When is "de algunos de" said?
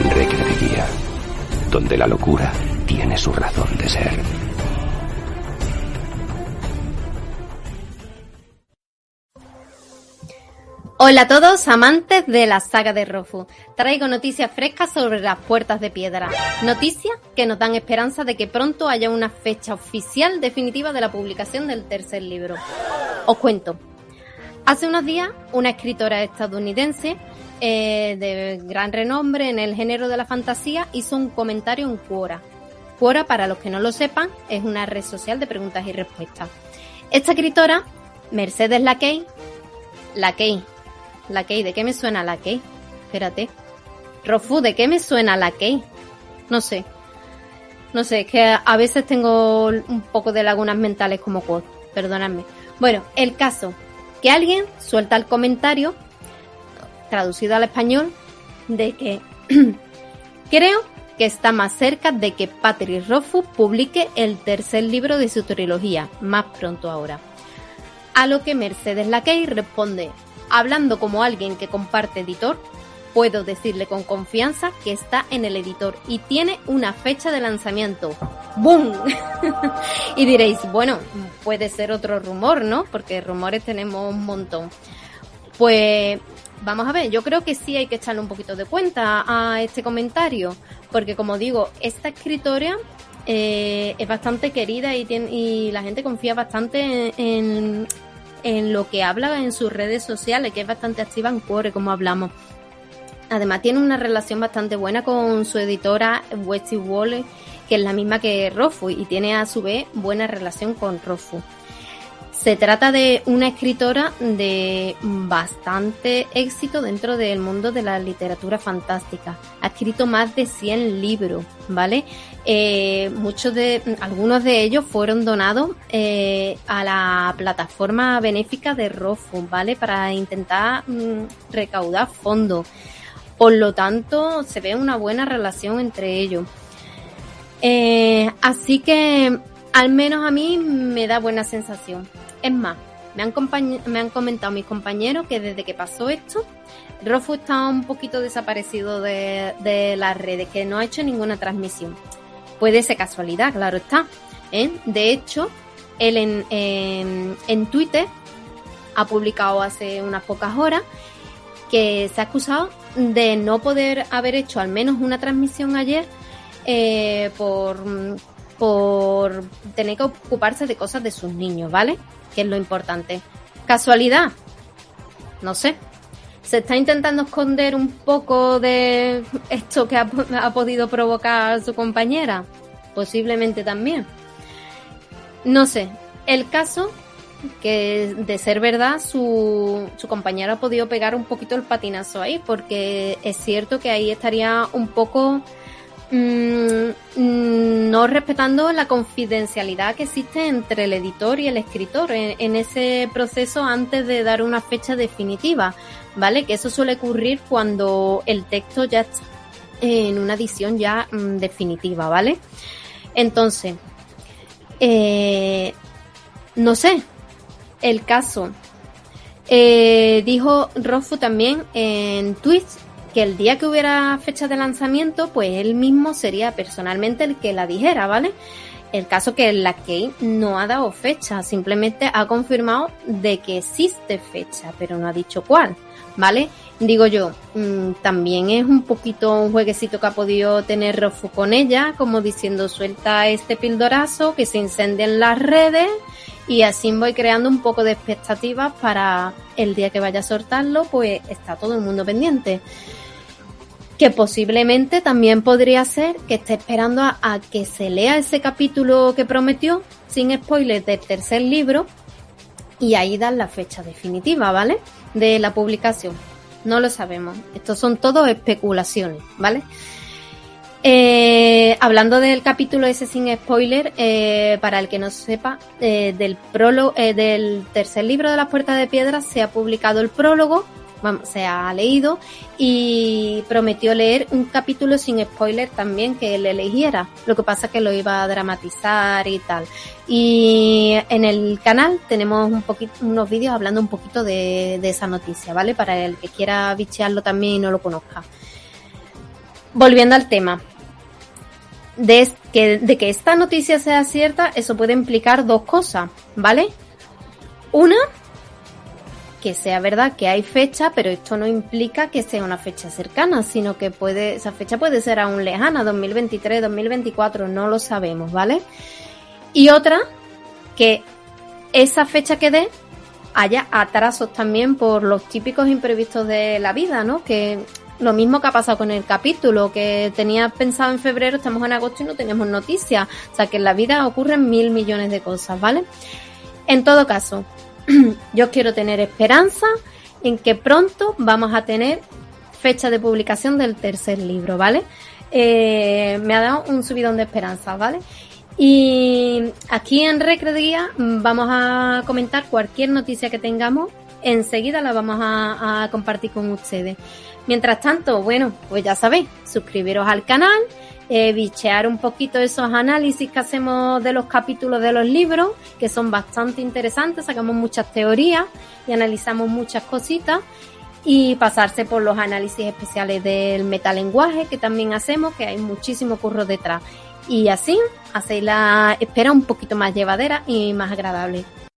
123.54-124.62